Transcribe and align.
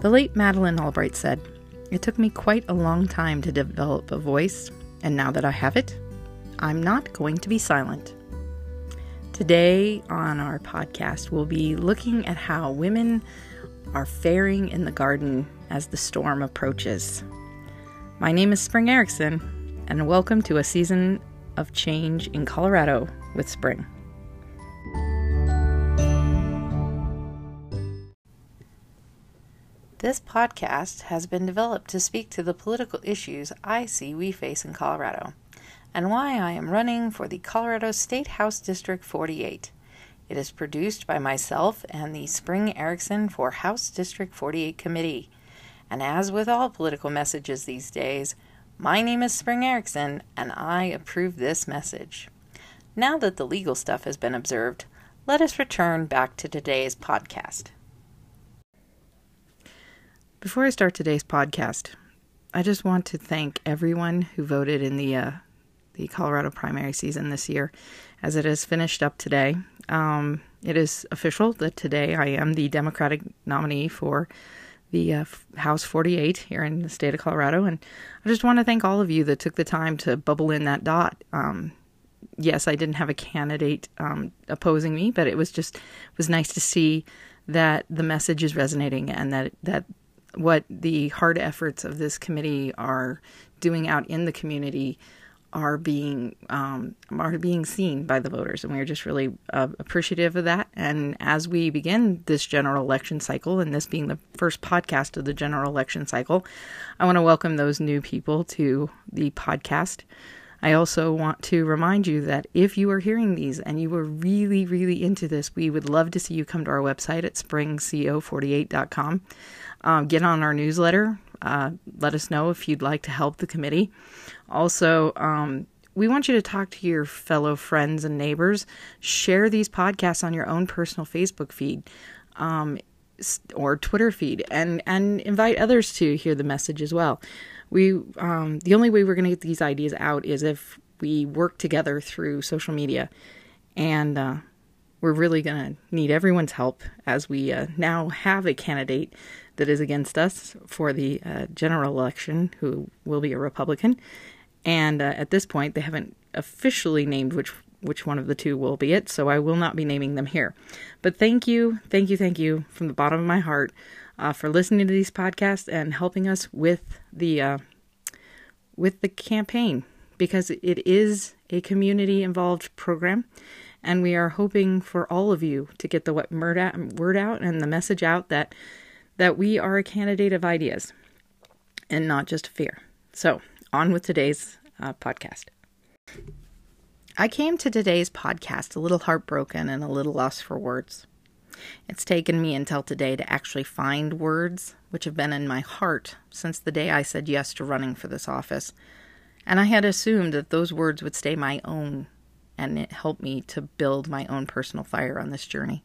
The 0.00 0.10
late 0.10 0.36
Madeleine 0.36 0.78
Albright 0.78 1.16
said, 1.16 1.40
It 1.90 2.02
took 2.02 2.20
me 2.20 2.30
quite 2.30 2.64
a 2.68 2.72
long 2.72 3.08
time 3.08 3.42
to 3.42 3.50
develop 3.50 4.12
a 4.12 4.18
voice, 4.18 4.70
and 5.02 5.16
now 5.16 5.32
that 5.32 5.44
I 5.44 5.50
have 5.50 5.76
it, 5.76 5.98
I'm 6.60 6.80
not 6.80 7.12
going 7.12 7.36
to 7.38 7.48
be 7.48 7.58
silent. 7.58 8.14
Today 9.32 10.00
on 10.08 10.38
our 10.38 10.60
podcast, 10.60 11.32
we'll 11.32 11.46
be 11.46 11.74
looking 11.74 12.24
at 12.26 12.36
how 12.36 12.70
women 12.70 13.24
are 13.92 14.06
faring 14.06 14.68
in 14.68 14.84
the 14.84 14.92
garden 14.92 15.48
as 15.68 15.88
the 15.88 15.96
storm 15.96 16.44
approaches. 16.44 17.24
My 18.20 18.30
name 18.30 18.52
is 18.52 18.60
Spring 18.60 18.88
Erickson, 18.88 19.82
and 19.88 20.06
welcome 20.06 20.42
to 20.42 20.58
a 20.58 20.64
season 20.64 21.18
of 21.56 21.72
change 21.72 22.28
in 22.28 22.46
Colorado 22.46 23.08
with 23.34 23.48
Spring. 23.48 23.84
This 30.00 30.20
podcast 30.20 31.02
has 31.02 31.26
been 31.26 31.44
developed 31.44 31.90
to 31.90 31.98
speak 31.98 32.30
to 32.30 32.44
the 32.44 32.54
political 32.54 33.00
issues 33.02 33.52
I 33.64 33.84
see 33.84 34.14
we 34.14 34.30
face 34.30 34.64
in 34.64 34.72
Colorado 34.72 35.32
and 35.92 36.08
why 36.08 36.38
I 36.38 36.52
am 36.52 36.70
running 36.70 37.10
for 37.10 37.26
the 37.26 37.38
Colorado 37.38 37.90
State 37.90 38.28
House 38.28 38.60
District 38.60 39.04
48. 39.04 39.72
It 40.28 40.36
is 40.36 40.52
produced 40.52 41.08
by 41.08 41.18
myself 41.18 41.84
and 41.90 42.14
the 42.14 42.28
Spring 42.28 42.78
Erickson 42.78 43.28
for 43.28 43.50
House 43.50 43.90
District 43.90 44.32
48 44.32 44.78
Committee. 44.78 45.30
And 45.90 46.00
as 46.00 46.30
with 46.30 46.48
all 46.48 46.70
political 46.70 47.10
messages 47.10 47.64
these 47.64 47.90
days, 47.90 48.36
my 48.78 49.02
name 49.02 49.24
is 49.24 49.34
Spring 49.34 49.64
Erickson 49.64 50.22
and 50.36 50.52
I 50.52 50.84
approve 50.84 51.38
this 51.38 51.66
message. 51.66 52.28
Now 52.94 53.18
that 53.18 53.36
the 53.36 53.46
legal 53.48 53.74
stuff 53.74 54.04
has 54.04 54.16
been 54.16 54.36
observed, 54.36 54.84
let 55.26 55.40
us 55.40 55.58
return 55.58 56.06
back 56.06 56.36
to 56.36 56.48
today's 56.48 56.94
podcast. 56.94 57.72
Before 60.40 60.64
I 60.64 60.70
start 60.70 60.94
today's 60.94 61.24
podcast, 61.24 61.94
I 62.54 62.62
just 62.62 62.84
want 62.84 63.06
to 63.06 63.18
thank 63.18 63.60
everyone 63.66 64.22
who 64.22 64.44
voted 64.44 64.82
in 64.82 64.96
the 64.96 65.16
uh, 65.16 65.30
the 65.94 66.06
Colorado 66.06 66.52
primary 66.52 66.92
season 66.92 67.30
this 67.30 67.48
year, 67.48 67.72
as 68.22 68.36
it 68.36 68.44
has 68.44 68.64
finished 68.64 69.02
up 69.02 69.18
today. 69.18 69.56
Um, 69.88 70.40
it 70.62 70.76
is 70.76 71.04
official 71.10 71.54
that 71.54 71.76
today 71.76 72.14
I 72.14 72.26
am 72.26 72.54
the 72.54 72.68
Democratic 72.68 73.22
nominee 73.46 73.88
for 73.88 74.28
the 74.92 75.12
uh, 75.12 75.24
House 75.56 75.82
48 75.82 76.36
here 76.36 76.62
in 76.62 76.82
the 76.82 76.88
state 76.88 77.14
of 77.14 77.20
Colorado, 77.20 77.64
and 77.64 77.84
I 78.24 78.28
just 78.28 78.44
want 78.44 78.60
to 78.60 78.64
thank 78.64 78.84
all 78.84 79.00
of 79.00 79.10
you 79.10 79.24
that 79.24 79.40
took 79.40 79.56
the 79.56 79.64
time 79.64 79.96
to 79.98 80.16
bubble 80.16 80.52
in 80.52 80.62
that 80.66 80.84
dot. 80.84 81.24
Um, 81.32 81.72
yes, 82.36 82.68
I 82.68 82.76
didn't 82.76 82.94
have 82.94 83.10
a 83.10 83.14
candidate 83.14 83.88
um, 83.98 84.30
opposing 84.46 84.94
me, 84.94 85.10
but 85.10 85.26
it 85.26 85.36
was 85.36 85.50
just 85.50 85.74
it 85.74 86.16
was 86.16 86.28
nice 86.28 86.52
to 86.52 86.60
see 86.60 87.04
that 87.48 87.86
the 87.90 88.04
message 88.04 88.44
is 88.44 88.54
resonating 88.54 89.10
and 89.10 89.32
that 89.32 89.52
that 89.64 89.84
what 90.34 90.64
the 90.68 91.08
hard 91.08 91.38
efforts 91.38 91.84
of 91.84 91.98
this 91.98 92.18
committee 92.18 92.72
are 92.76 93.20
doing 93.60 93.88
out 93.88 94.06
in 94.08 94.24
the 94.24 94.32
community 94.32 94.98
are 95.52 95.78
being 95.78 96.36
um, 96.50 96.94
are 97.18 97.38
being 97.38 97.64
seen 97.64 98.04
by 98.04 98.18
the 98.18 98.28
voters, 98.28 98.64
and 98.64 98.72
we 98.72 98.78
are 98.78 98.84
just 98.84 99.06
really 99.06 99.32
uh, 99.52 99.68
appreciative 99.78 100.36
of 100.36 100.44
that. 100.44 100.68
And 100.74 101.16
as 101.20 101.48
we 101.48 101.70
begin 101.70 102.22
this 102.26 102.44
general 102.44 102.84
election 102.84 103.18
cycle, 103.20 103.58
and 103.60 103.74
this 103.74 103.86
being 103.86 104.08
the 104.08 104.18
first 104.36 104.60
podcast 104.60 105.16
of 105.16 105.24
the 105.24 105.32
general 105.32 105.70
election 105.70 106.06
cycle, 106.06 106.44
I 107.00 107.06
want 107.06 107.16
to 107.16 107.22
welcome 107.22 107.56
those 107.56 107.80
new 107.80 108.02
people 108.02 108.44
to 108.44 108.90
the 109.10 109.30
podcast. 109.30 110.02
I 110.60 110.72
also 110.72 111.12
want 111.12 111.42
to 111.44 111.64
remind 111.64 112.06
you 112.06 112.20
that 112.22 112.46
if 112.52 112.76
you 112.76 112.90
are 112.90 112.98
hearing 112.98 113.34
these 113.34 113.60
and 113.60 113.80
you 113.80 113.94
are 113.94 114.04
really, 114.04 114.66
really 114.66 115.02
into 115.02 115.28
this, 115.28 115.54
we 115.54 115.70
would 115.70 115.88
love 115.88 116.10
to 116.12 116.20
see 116.20 116.34
you 116.34 116.44
come 116.44 116.64
to 116.64 116.70
our 116.70 116.80
website 116.80 117.24
at 117.24 117.34
springco48.com. 117.34 119.20
Um, 119.82 120.06
get 120.08 120.22
on 120.22 120.42
our 120.42 120.52
newsletter. 120.52 121.20
Uh, 121.40 121.70
let 121.98 122.14
us 122.14 122.30
know 122.30 122.50
if 122.50 122.68
you'd 122.68 122.82
like 122.82 123.02
to 123.02 123.12
help 123.12 123.36
the 123.36 123.46
committee. 123.46 123.90
Also, 124.48 125.12
um, 125.16 125.66
we 125.94 126.08
want 126.08 126.28
you 126.28 126.34
to 126.34 126.42
talk 126.42 126.70
to 126.70 126.86
your 126.86 127.04
fellow 127.04 127.54
friends 127.54 128.04
and 128.04 128.18
neighbors. 128.18 128.66
Share 129.00 129.48
these 129.48 129.68
podcasts 129.68 130.24
on 130.24 130.34
your 130.34 130.48
own 130.48 130.66
personal 130.66 131.06
Facebook 131.06 131.52
feed 131.52 131.82
um, 132.36 132.78
or 133.54 133.76
Twitter 133.76 134.12
feed, 134.12 134.44
and 134.50 134.82
and 134.86 135.20
invite 135.22 135.58
others 135.58 135.92
to 135.94 136.16
hear 136.16 136.34
the 136.34 136.44
message 136.44 136.80
as 136.82 136.94
well. 136.94 137.20
We 137.70 138.00
um, 138.16 138.60
the 138.60 138.74
only 138.74 138.90
way 138.90 139.04
we're 139.04 139.14
going 139.14 139.24
to 139.24 139.30
get 139.30 139.40
these 139.40 139.62
ideas 139.62 139.94
out 139.98 140.24
is 140.24 140.42
if 140.42 140.78
we 141.00 141.26
work 141.26 141.58
together 141.58 142.00
through 142.00 142.42
social 142.42 142.74
media, 142.74 143.08
and 143.76 144.18
uh, 144.18 144.36
we're 145.00 145.12
really 145.12 145.42
going 145.42 145.74
to 145.74 145.94
need 145.94 146.10
everyone's 146.10 146.52
help 146.52 146.82
as 147.06 147.28
we 147.28 147.52
uh, 147.52 147.66
now 147.76 148.08
have 148.08 148.46
a 148.46 148.54
candidate 148.54 149.12
that 149.56 149.68
is 149.68 149.80
against 149.80 150.16
us 150.16 150.56
for 150.66 150.92
the 150.92 151.20
uh, 151.24 151.46
general 151.54 151.98
election, 151.98 152.50
who 152.60 152.90
will 153.04 153.20
be 153.20 153.32
a 153.32 153.38
Republican. 153.38 153.98
And 154.64 155.00
uh, 155.00 155.14
at 155.16 155.30
this 155.30 155.46
point, 155.46 155.74
they 155.74 155.80
haven't 155.80 156.16
officially 156.34 157.06
named 157.06 157.32
which 157.32 157.52
which 157.80 158.04
one 158.04 158.18
of 158.18 158.26
the 158.26 158.34
two 158.34 158.56
will 158.56 158.76
be 158.76 158.92
it, 158.92 159.08
so 159.08 159.28
I 159.28 159.38
will 159.38 159.54
not 159.54 159.76
be 159.76 159.84
naming 159.84 160.16
them 160.16 160.26
here. 160.26 160.52
But 161.00 161.16
thank 161.16 161.46
you, 161.46 161.78
thank 161.88 162.10
you, 162.10 162.16
thank 162.16 162.36
you 162.36 162.64
from 162.70 162.88
the 162.88 162.92
bottom 162.92 163.20
of 163.20 163.26
my 163.26 163.38
heart 163.38 163.72
uh, 164.18 164.32
for 164.32 164.48
listening 164.48 164.86
to 164.86 164.92
these 164.92 165.10
podcasts 165.10 165.72
and 165.72 165.94
helping 165.94 166.28
us 166.28 166.52
with 166.52 166.98
the 167.12 167.40
uh, 167.40 167.58
with 168.76 169.00
the 169.00 169.08
campaign 169.08 169.84
because 170.16 170.50
it 170.50 170.86
is 170.86 171.34
a 171.50 171.60
community 171.60 172.22
involved 172.22 172.74
program 172.76 173.24
and 173.82 174.02
we 174.02 174.14
are 174.14 174.30
hoping 174.30 174.80
for 174.80 175.10
all 175.12 175.32
of 175.32 175.42
you 175.42 175.68
to 175.78 175.88
get 175.88 176.04
the 176.04 176.12
word 176.12 176.58
out 176.58 177.42
and 177.42 177.60
the 177.60 177.66
message 177.66 178.02
out 178.02 178.28
that 178.28 178.54
that 179.16 179.36
we 179.36 179.58
are 179.58 179.76
a 179.78 179.82
candidate 179.82 180.32
of 180.32 180.44
ideas 180.44 180.92
and 181.90 182.06
not 182.06 182.26
just 182.26 182.48
fear. 182.48 182.78
So, 183.12 183.40
on 183.72 183.92
with 183.92 184.04
today's 184.04 184.58
uh, 184.80 184.92
podcast. 184.94 185.46
I 187.16 187.26
came 187.26 187.58
to 187.58 187.70
today's 187.70 188.08
podcast 188.08 188.76
a 188.76 188.80
little 188.80 189.00
heartbroken 189.00 189.68
and 189.68 189.82
a 189.82 189.88
little 189.88 190.12
lost 190.12 190.44
for 190.44 190.58
words. 190.58 191.06
It's 191.88 192.04
taken 192.04 192.40
me 192.40 192.54
until 192.54 192.82
today 192.82 193.16
to 193.16 193.32
actually 193.32 193.64
find 193.64 194.20
words 194.20 194.74
which 194.90 195.04
have 195.04 195.16
been 195.16 195.32
in 195.32 195.48
my 195.48 195.60
heart 195.60 196.16
since 196.30 196.58
the 196.58 196.72
day 196.72 196.90
I 196.90 197.02
said 197.02 197.28
yes 197.28 197.54
to 197.54 197.64
running 197.64 197.94
for 197.94 198.08
this 198.08 198.28
office. 198.28 198.72
And 199.46 199.58
I 199.58 199.64
had 199.64 199.84
assumed 199.84 200.34
that 200.34 200.50
those 200.50 200.72
words 200.72 201.02
would 201.02 201.14
stay 201.14 201.36
my 201.36 201.60
own 201.64 202.06
and 202.58 202.78
it 202.78 202.92
helped 202.92 203.22
me 203.22 203.40
to 203.42 203.62
build 203.62 204.08
my 204.08 204.26
own 204.26 204.46
personal 204.46 204.84
fire 204.84 205.18
on 205.18 205.30
this 205.30 205.46
journey. 205.46 205.84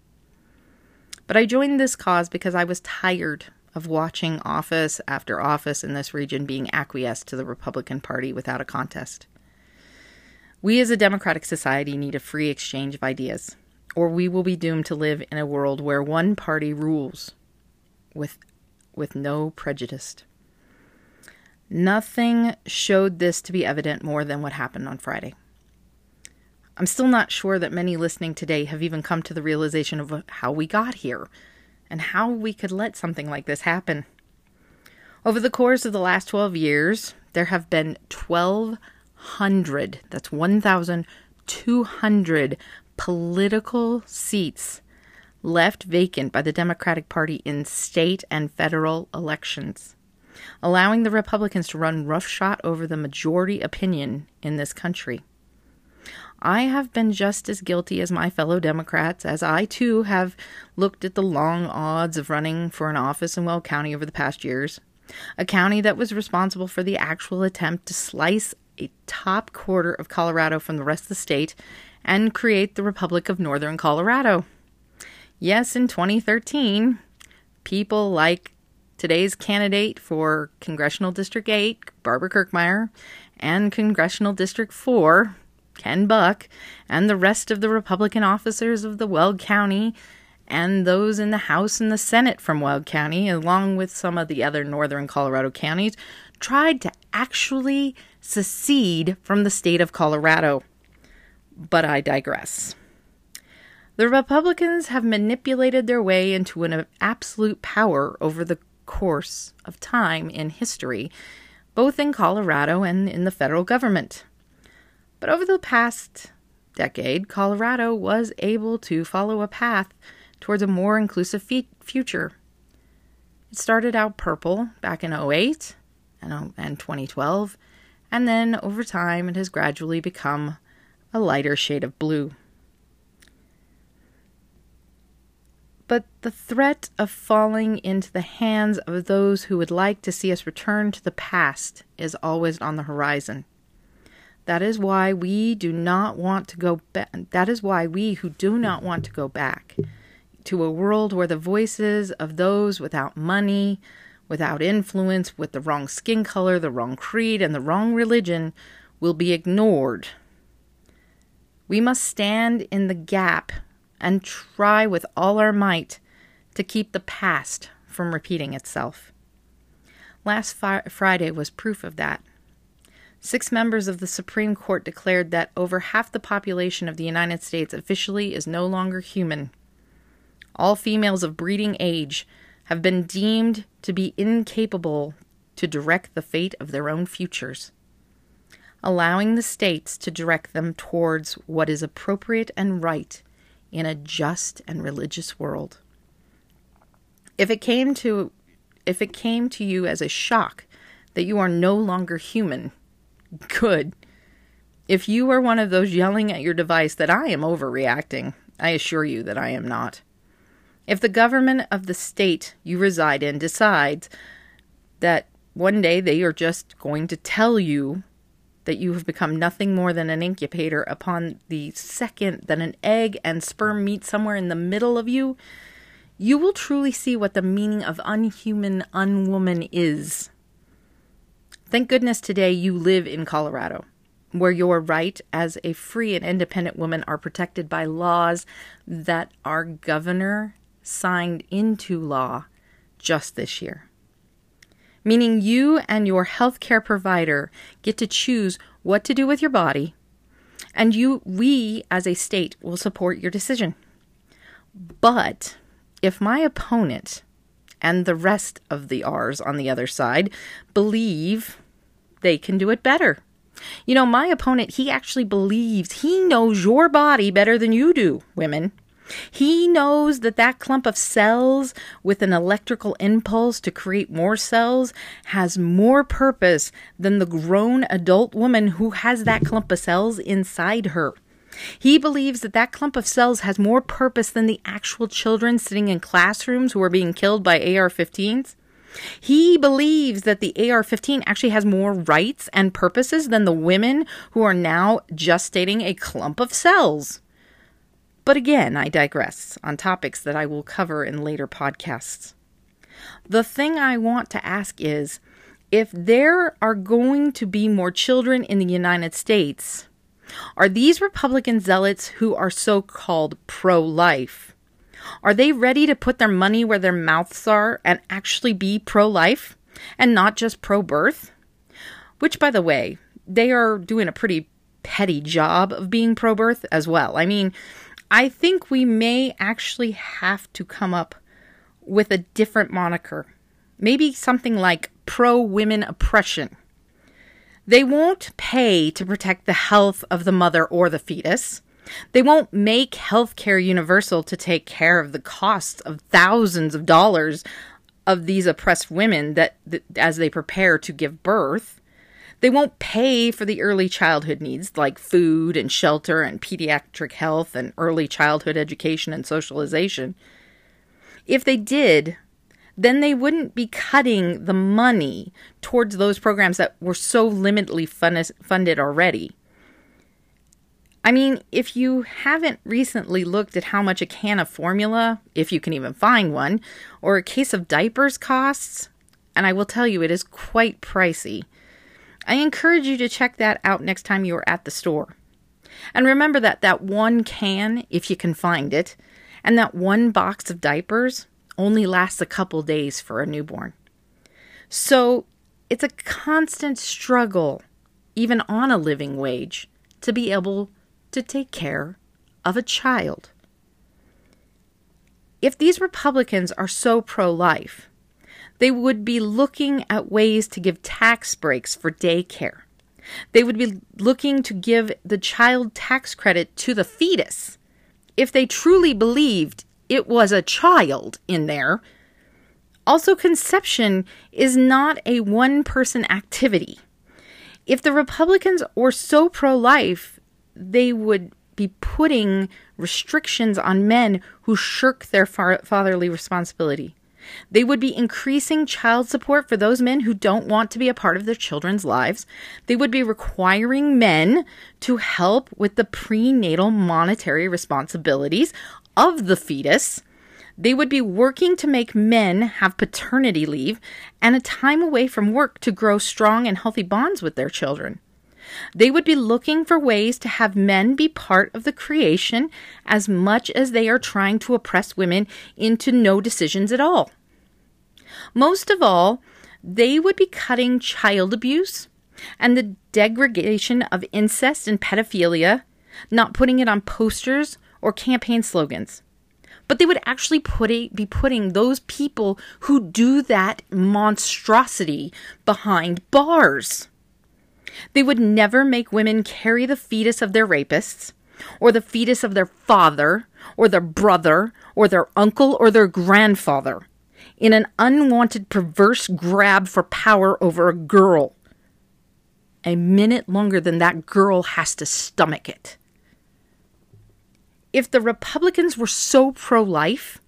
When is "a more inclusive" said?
120.63-121.43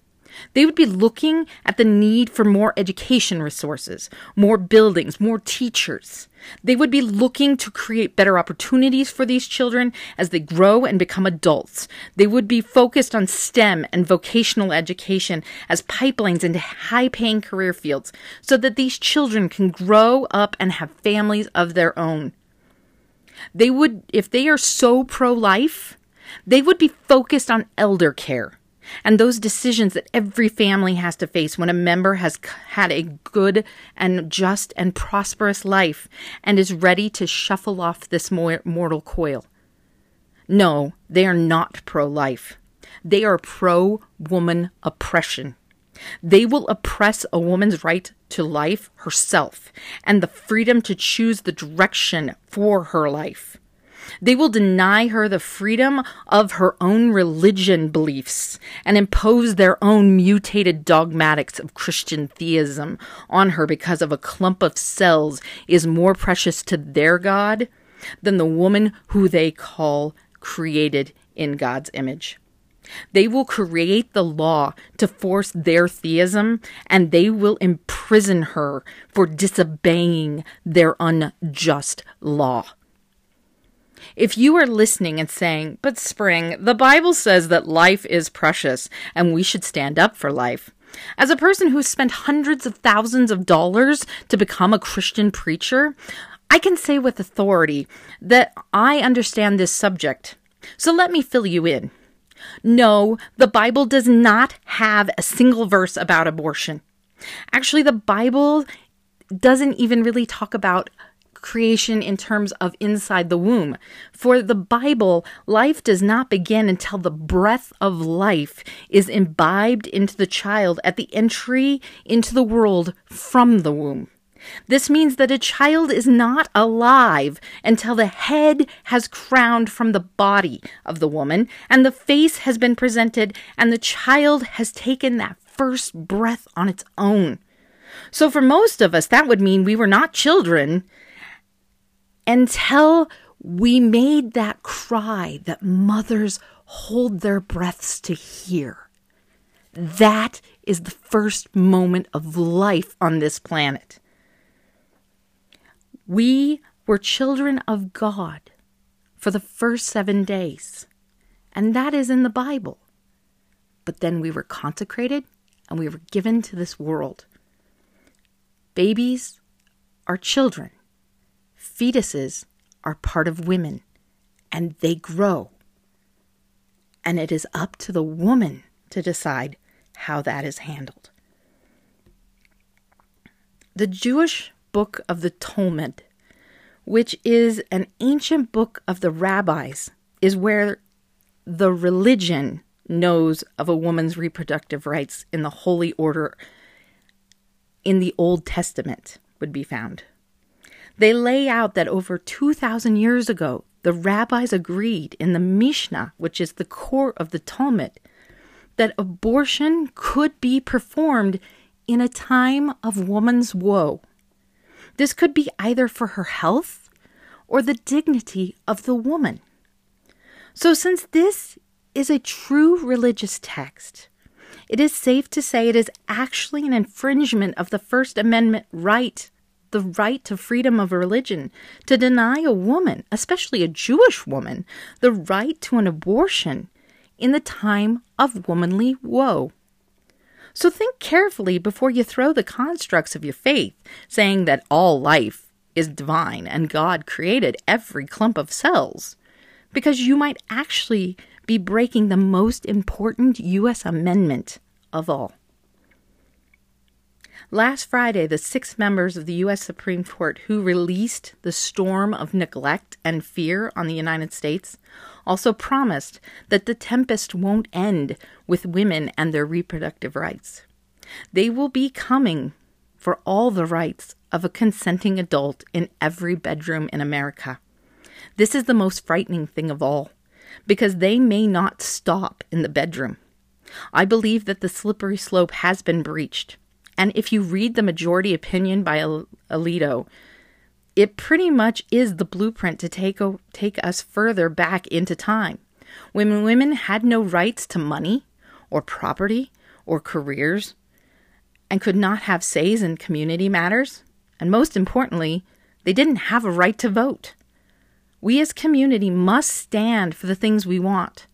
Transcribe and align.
they 0.54 0.64
would 0.64 0.74
be 0.74 0.86
looking 0.86 1.46
at 1.64 1.76
the 1.76 1.84
need 1.84 2.30
for 2.30 2.44
more 2.44 2.72
education 2.76 3.42
resources, 3.42 4.10
more 4.34 4.58
buildings, 4.58 5.20
more 5.20 5.38
teachers. 5.38 6.28
They 6.62 6.76
would 6.76 6.90
be 6.90 7.00
looking 7.00 7.56
to 7.56 7.70
create 7.70 8.16
better 8.16 8.38
opportunities 8.38 9.10
for 9.10 9.26
these 9.26 9.46
children 9.46 9.92
as 10.16 10.30
they 10.30 10.38
grow 10.38 10.84
and 10.84 10.98
become 10.98 11.26
adults. 11.26 11.88
They 12.14 12.26
would 12.26 12.46
be 12.46 12.60
focused 12.60 13.14
on 13.14 13.26
STEM 13.26 13.86
and 13.92 14.06
vocational 14.06 14.72
education 14.72 15.42
as 15.68 15.82
pipelines 15.82 16.44
into 16.44 16.58
high 16.58 17.08
paying 17.08 17.40
career 17.40 17.72
fields 17.72 18.12
so 18.40 18.56
that 18.58 18.76
these 18.76 18.98
children 18.98 19.48
can 19.48 19.70
grow 19.70 20.26
up 20.30 20.56
and 20.60 20.72
have 20.72 20.90
families 20.90 21.48
of 21.48 21.74
their 21.74 21.98
own. 21.98 22.32
They 23.54 23.70
would, 23.70 24.02
if 24.12 24.30
they 24.30 24.48
are 24.48 24.58
so 24.58 25.04
pro 25.04 25.32
life, 25.32 25.98
they 26.46 26.62
would 26.62 26.78
be 26.78 26.88
focused 26.88 27.50
on 27.50 27.66
elder 27.76 28.12
care 28.12 28.58
and 29.04 29.18
those 29.18 29.38
decisions 29.38 29.94
that 29.94 30.08
every 30.12 30.48
family 30.48 30.94
has 30.94 31.16
to 31.16 31.26
face 31.26 31.58
when 31.58 31.68
a 31.68 31.74
member 31.74 32.14
has 32.14 32.38
had 32.68 32.92
a 32.92 33.02
good 33.02 33.64
and 33.96 34.30
just 34.30 34.72
and 34.76 34.94
prosperous 34.94 35.64
life 35.64 36.08
and 36.44 36.58
is 36.58 36.72
ready 36.72 37.10
to 37.10 37.26
shuffle 37.26 37.80
off 37.80 38.08
this 38.08 38.30
mortal 38.30 39.00
coil. 39.00 39.44
No, 40.48 40.92
they 41.10 41.26
are 41.26 41.34
not 41.34 41.82
pro 41.84 42.06
life. 42.06 42.56
They 43.04 43.24
are 43.24 43.38
pro 43.38 44.00
woman 44.18 44.70
oppression. 44.82 45.56
They 46.22 46.44
will 46.44 46.68
oppress 46.68 47.24
a 47.32 47.38
woman's 47.38 47.82
right 47.82 48.12
to 48.30 48.44
life 48.44 48.90
herself 48.96 49.72
and 50.04 50.22
the 50.22 50.26
freedom 50.26 50.82
to 50.82 50.94
choose 50.94 51.42
the 51.42 51.52
direction 51.52 52.34
for 52.46 52.84
her 52.84 53.10
life. 53.10 53.56
They 54.20 54.34
will 54.34 54.48
deny 54.48 55.08
her 55.08 55.28
the 55.28 55.40
freedom 55.40 56.02
of 56.26 56.52
her 56.52 56.76
own 56.80 57.10
religion 57.10 57.88
beliefs 57.88 58.58
and 58.84 58.96
impose 58.96 59.54
their 59.54 59.82
own 59.82 60.16
mutated 60.16 60.84
dogmatics 60.84 61.58
of 61.58 61.74
Christian 61.74 62.28
theism 62.28 62.98
on 63.28 63.50
her 63.50 63.66
because 63.66 64.02
of 64.02 64.12
a 64.12 64.18
clump 64.18 64.62
of 64.62 64.78
cells 64.78 65.40
is 65.68 65.86
more 65.86 66.14
precious 66.14 66.62
to 66.64 66.76
their 66.76 67.18
God 67.18 67.68
than 68.22 68.36
the 68.36 68.44
woman 68.44 68.92
who 69.08 69.28
they 69.28 69.50
call 69.50 70.14
created 70.40 71.12
in 71.34 71.56
God's 71.56 71.90
image. 71.94 72.38
They 73.12 73.26
will 73.26 73.44
create 73.44 74.12
the 74.12 74.24
law 74.24 74.72
to 74.98 75.08
force 75.08 75.50
their 75.54 75.88
theism, 75.88 76.60
and 76.86 77.10
they 77.10 77.30
will 77.30 77.56
imprison 77.56 78.42
her 78.42 78.84
for 79.08 79.26
disobeying 79.26 80.44
their 80.64 80.94
unjust 81.00 82.04
law. 82.20 82.64
If 84.14 84.38
you 84.38 84.56
are 84.56 84.66
listening 84.66 85.18
and 85.18 85.30
saying, 85.30 85.78
But 85.82 85.98
Spring, 85.98 86.56
the 86.58 86.74
Bible 86.74 87.14
says 87.14 87.48
that 87.48 87.68
life 87.68 88.06
is 88.06 88.28
precious 88.28 88.88
and 89.14 89.34
we 89.34 89.42
should 89.42 89.64
stand 89.64 89.98
up 89.98 90.16
for 90.16 90.30
life. 90.30 90.70
As 91.18 91.30
a 91.30 91.36
person 91.36 91.68
who 91.68 91.82
spent 91.82 92.12
hundreds 92.12 92.66
of 92.66 92.76
thousands 92.76 93.30
of 93.30 93.46
dollars 93.46 94.06
to 94.28 94.36
become 94.36 94.72
a 94.72 94.78
Christian 94.78 95.30
preacher, 95.30 95.96
I 96.50 96.58
can 96.58 96.76
say 96.76 96.98
with 96.98 97.18
authority 97.18 97.86
that 98.20 98.52
I 98.72 99.00
understand 99.00 99.58
this 99.58 99.72
subject. 99.72 100.36
So 100.76 100.92
let 100.92 101.10
me 101.10 101.22
fill 101.22 101.46
you 101.46 101.66
in. 101.66 101.90
No, 102.62 103.18
the 103.36 103.46
Bible 103.46 103.86
does 103.86 104.06
not 104.06 104.54
have 104.66 105.10
a 105.16 105.22
single 105.22 105.66
verse 105.66 105.96
about 105.96 106.26
abortion. 106.26 106.82
Actually, 107.52 107.82
the 107.82 107.92
Bible 107.92 108.64
doesn't 109.36 109.74
even 109.74 110.02
really 110.02 110.26
talk 110.26 110.54
about 110.54 110.90
creation 111.46 112.02
in 112.02 112.16
terms 112.16 112.50
of 112.60 112.74
inside 112.80 113.30
the 113.30 113.38
womb. 113.38 113.76
For 114.10 114.42
the 114.42 114.56
Bible, 114.56 115.24
life 115.46 115.82
does 115.84 116.02
not 116.02 116.28
begin 116.28 116.68
until 116.68 116.98
the 116.98 117.10
breath 117.10 117.72
of 117.80 118.00
life 118.00 118.64
is 118.90 119.08
imbibed 119.08 119.86
into 119.86 120.16
the 120.16 120.26
child 120.26 120.80
at 120.82 120.96
the 120.96 121.08
entry 121.14 121.80
into 122.04 122.34
the 122.34 122.42
world 122.42 122.94
from 123.04 123.60
the 123.60 123.70
womb. 123.70 124.08
This 124.66 124.90
means 124.90 125.16
that 125.16 125.30
a 125.30 125.38
child 125.38 125.92
is 125.92 126.08
not 126.08 126.48
alive 126.52 127.40
until 127.62 127.94
the 127.94 128.06
head 128.06 128.68
has 128.84 129.06
crowned 129.06 129.70
from 129.70 129.92
the 129.92 130.00
body 130.00 130.60
of 130.84 130.98
the 130.98 131.08
woman 131.08 131.48
and 131.70 131.86
the 131.86 131.92
face 131.92 132.38
has 132.38 132.58
been 132.58 132.74
presented 132.74 133.36
and 133.56 133.72
the 133.72 133.78
child 133.78 134.42
has 134.58 134.72
taken 134.72 135.16
that 135.18 135.36
first 135.40 135.94
breath 135.94 136.48
on 136.56 136.68
its 136.68 136.84
own. 136.98 137.38
So, 138.10 138.30
for 138.30 138.42
most 138.42 138.82
of 138.82 138.94
us, 138.96 139.06
that 139.06 139.28
would 139.28 139.40
mean 139.40 139.62
we 139.62 139.76
were 139.76 139.86
not 139.86 140.12
children 140.12 140.82
until 142.26 143.08
we 143.42 143.78
made 143.80 144.32
that 144.32 144.62
cry 144.62 145.40
that 145.44 145.62
mothers 145.62 146.40
hold 146.64 147.20
their 147.20 147.40
breaths 147.40 148.00
to 148.00 148.14
hear. 148.14 148.88
That 149.72 150.40
is 150.62 150.80
the 150.80 150.90
first 150.90 151.54
moment 151.54 152.08
of 152.12 152.36
life 152.36 152.96
on 153.00 153.18
this 153.18 153.38
planet. 153.38 153.98
We 156.06 156.60
were 156.86 156.98
children 156.98 157.58
of 157.68 157.92
God 157.92 158.40
for 159.16 159.30
the 159.30 159.40
first 159.40 159.86
seven 159.86 160.24
days, 160.24 160.86
and 161.52 161.74
that 161.74 161.94
is 161.94 162.10
in 162.10 162.22
the 162.22 162.30
Bible. 162.30 162.78
But 163.84 164.00
then 164.00 164.20
we 164.20 164.30
were 164.30 164.42
consecrated 164.42 165.24
and 165.68 165.78
we 165.78 165.88
were 165.88 166.00
given 166.10 166.42
to 166.42 166.56
this 166.56 166.78
world. 166.78 167.26
Babies 168.74 169.40
are 170.06 170.16
children 170.16 170.70
fetuses 171.66 172.44
are 172.84 172.94
part 172.94 173.28
of 173.28 173.48
women 173.48 173.82
and 174.52 174.74
they 174.80 174.94
grow. 174.94 175.50
And 177.04 177.18
it 177.18 177.30
is 177.30 177.46
up 177.52 177.76
to 177.76 177.92
the 177.92 178.02
woman 178.02 178.64
to 178.90 179.02
decide 179.02 179.56
how 179.96 180.22
that 180.22 180.44
is 180.44 180.58
handled. 180.58 181.10
The 183.74 183.86
Jewish 183.86 184.52
book 184.72 185.00
of 185.08 185.20
the 185.20 185.30
Talmud, 185.30 186.02
which 186.84 187.16
is 187.24 187.62
an 187.70 187.86
ancient 188.00 188.52
book 188.52 188.82
of 188.88 189.00
the 189.00 189.10
rabbis, 189.10 189.90
is 190.22 190.36
where 190.36 190.78
the 191.44 191.72
religion 191.72 192.62
knows 192.88 193.42
of 193.58 193.68
a 193.68 193.76
woman's 193.76 194.16
reproductive 194.16 194.86
rights 194.86 195.26
in 195.32 195.42
the 195.42 195.50
holy 195.50 195.92
order 195.92 196.36
in 197.84 198.00
the 198.00 198.14
Old 198.18 198.44
Testament 198.44 199.18
would 199.40 199.52
be 199.52 199.62
found. 199.62 200.04
They 200.98 201.12
lay 201.12 201.48
out 201.48 201.74
that 201.74 201.88
over 201.88 202.18
2,000 202.18 202.96
years 202.96 203.28
ago, 203.28 203.64
the 203.82 203.92
rabbis 203.92 204.52
agreed 204.52 205.14
in 205.20 205.32
the 205.32 205.38
Mishnah, 205.38 206.12
which 206.16 206.40
is 206.40 206.54
the 206.54 206.64
core 206.64 207.12
of 207.16 207.30
the 207.30 207.38
Talmud, 207.38 207.92
that 208.76 208.94
abortion 208.98 209.90
could 209.94 210.40
be 210.40 210.60
performed 210.60 211.38
in 211.86 212.00
a 212.00 212.08
time 212.08 212.72
of 212.82 213.08
woman's 213.08 213.54
woe. 213.54 214.00
This 214.96 215.12
could 215.12 215.34
be 215.34 215.48
either 215.58 215.88
for 215.88 216.08
her 216.08 216.24
health 216.24 216.90
or 217.46 217.62
the 217.62 217.74
dignity 217.74 218.56
of 218.66 218.84
the 218.84 218.94
woman. 218.94 219.40
So, 220.54 220.74
since 220.74 221.06
this 221.12 221.58
is 221.94 222.10
a 222.10 222.18
true 222.18 222.78
religious 222.84 223.38
text, 223.40 224.08
it 224.68 224.80
is 224.80 224.94
safe 224.94 225.28
to 225.30 225.42
say 225.42 225.68
it 225.68 225.76
is 225.76 225.90
actually 226.08 226.66
an 226.66 226.72
infringement 226.72 227.54
of 227.56 227.70
the 227.70 227.78
First 227.78 228.18
Amendment 228.18 228.66
right, 228.72 229.30
the 229.76 229.82
right 229.82 230.24
to 230.24 230.38
freedom 230.38 230.80
of 230.80 230.90
religion, 230.90 231.50
to 231.84 231.98
deny 231.98 232.40
a 232.40 232.52
woman, 232.52 233.04
especially 233.12 233.62
a 233.62 233.68
Jewish 233.68 234.26
woman, 234.26 234.64
the 235.00 235.12
right 235.12 235.60
to 235.60 235.76
an 235.76 235.86
abortion 235.86 236.68
in 237.18 237.32
the 237.32 237.40
time 237.40 238.02
of 238.18 238.48
womanly 238.48 238.96
woe. 239.02 239.52
So 240.54 240.70
think 240.70 240.98
carefully 240.98 241.58
before 241.58 241.90
you 241.90 242.02
throw 242.02 242.32
the 242.32 242.42
constructs 242.42 243.14
of 243.14 243.22
your 243.22 243.34
faith, 243.34 243.74
saying 244.08 244.46
that 244.46 244.64
all 244.70 244.98
life 244.98 245.52
is 245.74 245.88
divine 245.88 246.46
and 246.46 246.70
God 246.70 247.04
created 247.04 247.58
every 247.68 248.06
clump 248.06 248.38
of 248.38 248.50
cells, 248.50 249.16
because 249.74 250.00
you 250.00 250.16
might 250.16 250.42
actually 250.48 251.18
be 251.44 251.58
breaking 251.58 252.08
the 252.08 252.16
most 252.16 252.64
important 252.64 253.38
U.S. 253.38 253.84
amendment 253.84 254.58
of 254.90 255.10
all. 255.10 255.32
Last 257.52 257.84
Friday, 257.84 258.26
the 258.26 258.38
six 258.38 258.76
members 258.76 259.16
of 259.16 259.24
the 259.24 259.34
U.S. 259.34 259.62
Supreme 259.62 260.02
Court 260.02 260.40
who 260.48 260.60
released 260.60 261.34
the 261.42 261.52
storm 261.52 262.12
of 262.12 262.34
neglect 262.34 262.96
and 263.04 263.24
fear 263.24 263.70
on 263.76 263.86
the 263.86 263.94
United 263.94 264.32
States 264.32 264.78
also 265.24 265.52
promised 265.52 266.18
that 266.48 266.66
the 266.66 266.74
tempest 266.74 267.36
won't 267.36 267.68
end 267.72 268.16
with 268.48 268.66
women 268.66 269.12
and 269.16 269.32
their 269.32 269.46
reproductive 269.46 270.16
rights. 270.16 270.62
They 271.32 271.48
will 271.48 271.68
be 271.68 271.88
coming 271.88 272.52
for 272.96 273.20
all 273.24 273.52
the 273.52 273.66
rights 273.66 274.16
of 274.32 274.44
a 274.44 274.48
consenting 274.48 275.20
adult 275.20 275.62
in 275.72 275.88
every 276.00 276.34
bedroom 276.34 276.90
in 276.92 277.00
America. 277.00 277.60
This 278.36 278.56
is 278.56 278.64
the 278.64 278.74
most 278.74 279.06
frightening 279.06 279.46
thing 279.46 279.70
of 279.70 279.80
all, 279.80 280.10
because 280.66 280.96
they 280.96 281.20
may 281.20 281.46
not 281.46 281.80
stop 281.80 282.42
in 282.50 282.62
the 282.62 282.68
bedroom. 282.68 283.18
I 283.92 284.04
believe 284.04 284.46
that 284.46 284.62
the 284.62 284.68
slippery 284.68 285.16
slope 285.16 285.52
has 285.52 285.80
been 285.80 286.02
breached. 286.02 286.56
And 286.98 287.12
if 287.14 287.32
you 287.32 287.42
read 287.42 287.74
the 287.74 287.82
majority 287.82 288.32
opinion 288.32 288.82
by 288.82 288.98
Alito, 289.50 290.06
it 290.94 291.16
pretty 291.16 291.50
much 291.50 291.82
is 291.90 292.16
the 292.16 292.24
blueprint 292.24 292.80
to 292.80 292.88
take, 292.88 293.20
take 293.52 293.78
us 293.84 294.00
further 294.00 294.48
back 294.48 294.86
into 294.86 295.14
time. 295.14 295.58
When 296.12 296.42
women 296.42 296.72
had 296.72 297.04
no 297.04 297.22
rights 297.22 297.66
to 297.68 297.78
money 297.78 298.24
or 298.70 298.80
property 298.80 299.50
or 299.84 300.00
careers 300.00 300.74
and 301.70 301.80
could 301.80 301.96
not 301.96 302.20
have 302.20 302.42
says 302.42 302.82
in 302.82 302.96
community 302.96 303.48
matters, 303.48 304.02
and 304.40 304.50
most 304.50 304.76
importantly, 304.76 305.44
they 305.84 305.92
didn't 305.92 306.16
have 306.16 306.44
a 306.44 306.50
right 306.50 306.76
to 306.78 306.88
vote. 306.88 307.34
We 308.20 308.40
as 308.40 308.52
community 308.52 309.10
must 309.10 309.50
stand 309.50 310.14
for 310.14 310.26
the 310.26 310.34
things 310.34 310.66
we 310.66 310.78
want. 310.78 311.26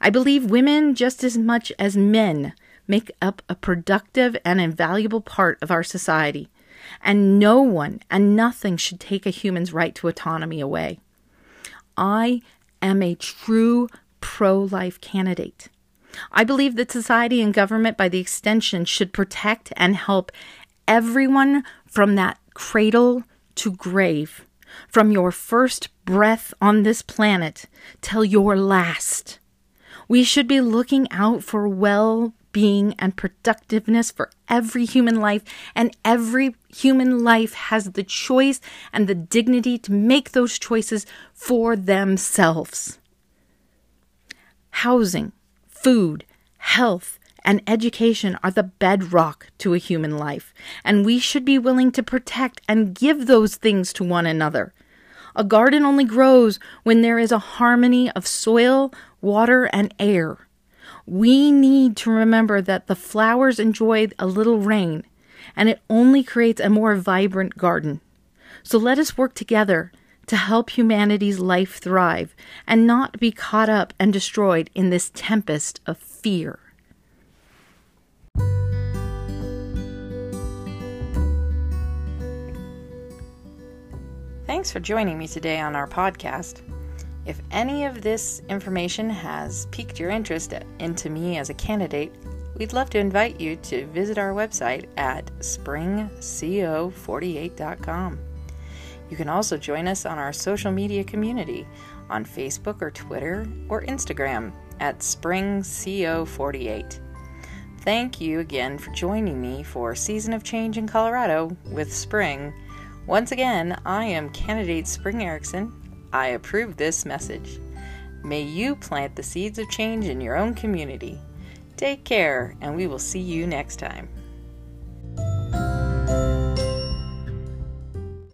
I 0.00 0.10
believe 0.10 0.50
women, 0.50 0.94
just 0.94 1.24
as 1.24 1.36
much 1.36 1.72
as 1.78 1.96
men, 1.96 2.52
make 2.88 3.12
up 3.22 3.42
a 3.48 3.54
productive 3.54 4.36
and 4.44 4.60
invaluable 4.60 5.20
part 5.20 5.58
of 5.62 5.70
our 5.70 5.84
society 5.84 6.48
and 7.02 7.38
no 7.38 7.60
one 7.60 8.00
and 8.10 8.36
nothing 8.36 8.76
should 8.76 9.00
take 9.00 9.26
a 9.26 9.30
human's 9.30 9.72
right 9.72 9.94
to 9.94 10.08
autonomy 10.08 10.60
away. 10.60 10.98
I 11.96 12.42
am 12.80 13.02
a 13.02 13.14
true 13.14 13.88
pro 14.20 14.60
life 14.60 15.00
candidate. 15.00 15.68
I 16.32 16.44
believe 16.44 16.76
that 16.76 16.90
society 16.90 17.42
and 17.42 17.54
government, 17.54 17.96
by 17.96 18.08
the 18.08 18.18
extension, 18.18 18.84
should 18.84 19.12
protect 19.12 19.72
and 19.76 19.94
help 19.94 20.32
everyone 20.86 21.64
from 21.86 22.16
that 22.16 22.38
cradle 22.54 23.22
to 23.56 23.72
grave, 23.72 24.44
from 24.88 25.12
your 25.12 25.30
first 25.30 25.88
breath 26.04 26.54
on 26.60 26.82
this 26.82 27.02
planet 27.02 27.66
till 28.00 28.24
your 28.24 28.56
last. 28.56 29.38
We 30.08 30.24
should 30.24 30.48
be 30.48 30.60
looking 30.60 31.06
out 31.12 31.44
for 31.44 31.68
well 31.68 32.32
being 32.52 32.94
and 32.98 33.16
productiveness 33.16 34.10
for 34.10 34.30
every 34.48 34.84
human 34.84 35.20
life, 35.20 35.42
and 35.74 35.96
every 36.04 36.54
human 36.68 37.22
life 37.24 37.54
has 37.54 37.92
the 37.92 38.02
choice 38.02 38.60
and 38.92 39.06
the 39.06 39.14
dignity 39.14 39.78
to 39.78 39.92
make 39.92 40.32
those 40.32 40.58
choices 40.58 41.06
for 41.32 41.76
themselves. 41.76 42.98
Housing, 44.70 45.32
food, 45.68 46.24
health, 46.58 47.18
and 47.44 47.62
education 47.66 48.38
are 48.42 48.50
the 48.50 48.62
bedrock 48.62 49.46
to 49.58 49.74
a 49.74 49.78
human 49.78 50.18
life, 50.18 50.52
and 50.84 51.06
we 51.06 51.18
should 51.18 51.44
be 51.44 51.58
willing 51.58 51.90
to 51.92 52.02
protect 52.02 52.60
and 52.68 52.94
give 52.94 53.26
those 53.26 53.56
things 53.56 53.92
to 53.94 54.04
one 54.04 54.26
another. 54.26 54.74
A 55.34 55.44
garden 55.44 55.84
only 55.84 56.04
grows 56.04 56.58
when 56.82 57.00
there 57.00 57.18
is 57.18 57.30
a 57.30 57.38
harmony 57.38 58.10
of 58.10 58.26
soil, 58.26 58.92
water, 59.20 59.64
and 59.66 59.94
air. 59.98 60.47
We 61.10 61.50
need 61.50 61.96
to 61.98 62.10
remember 62.10 62.60
that 62.60 62.86
the 62.86 62.94
flowers 62.94 63.58
enjoy 63.58 64.08
a 64.18 64.26
little 64.26 64.58
rain, 64.58 65.04
and 65.56 65.70
it 65.70 65.80
only 65.88 66.22
creates 66.22 66.60
a 66.60 66.68
more 66.68 66.94
vibrant 66.96 67.56
garden. 67.56 68.02
So 68.62 68.76
let 68.76 68.98
us 68.98 69.16
work 69.16 69.32
together 69.32 69.90
to 70.26 70.36
help 70.36 70.68
humanity's 70.68 71.38
life 71.38 71.78
thrive 71.78 72.36
and 72.66 72.86
not 72.86 73.18
be 73.18 73.32
caught 73.32 73.70
up 73.70 73.94
and 73.98 74.12
destroyed 74.12 74.68
in 74.74 74.90
this 74.90 75.10
tempest 75.14 75.80
of 75.86 75.96
fear. 75.96 76.58
Thanks 84.44 84.70
for 84.70 84.80
joining 84.80 85.16
me 85.16 85.26
today 85.26 85.58
on 85.58 85.74
our 85.74 85.88
podcast. 85.88 86.60
If 87.28 87.40
any 87.50 87.84
of 87.84 88.00
this 88.00 88.40
information 88.48 89.10
has 89.10 89.66
piqued 89.66 90.00
your 90.00 90.08
interest 90.08 90.54
into 90.78 91.10
me 91.10 91.36
as 91.36 91.50
a 91.50 91.54
candidate, 91.54 92.14
we'd 92.56 92.72
love 92.72 92.88
to 92.90 92.98
invite 92.98 93.38
you 93.38 93.56
to 93.56 93.86
visit 93.88 94.16
our 94.16 94.32
website 94.32 94.86
at 94.96 95.26
springco48.com. 95.40 98.18
You 99.10 99.16
can 99.18 99.28
also 99.28 99.58
join 99.58 99.86
us 99.88 100.06
on 100.06 100.16
our 100.16 100.32
social 100.32 100.72
media 100.72 101.04
community 101.04 101.66
on 102.08 102.24
Facebook 102.24 102.80
or 102.80 102.90
Twitter 102.90 103.46
or 103.68 103.82
Instagram 103.82 104.54
at 104.80 105.00
springco48. 105.00 107.00
Thank 107.80 108.22
you 108.22 108.40
again 108.40 108.78
for 108.78 108.90
joining 108.92 109.38
me 109.38 109.62
for 109.62 109.94
Season 109.94 110.32
of 110.32 110.44
Change 110.44 110.78
in 110.78 110.88
Colorado 110.88 111.54
with 111.66 111.92
Spring. 111.92 112.54
Once 113.06 113.32
again, 113.32 113.78
I 113.84 114.06
am 114.06 114.30
candidate 114.30 114.88
Spring 114.88 115.22
Erickson 115.22 115.77
I 116.12 116.28
approve 116.28 116.76
this 116.76 117.04
message. 117.04 117.60
May 118.24 118.42
you 118.42 118.74
plant 118.76 119.16
the 119.16 119.22
seeds 119.22 119.58
of 119.58 119.70
change 119.70 120.06
in 120.06 120.20
your 120.20 120.36
own 120.36 120.54
community. 120.54 121.18
Take 121.76 122.04
care, 122.04 122.56
and 122.60 122.74
we 122.74 122.86
will 122.86 122.98
see 122.98 123.20
you 123.20 123.46
next 123.46 123.76
time. 123.76 124.08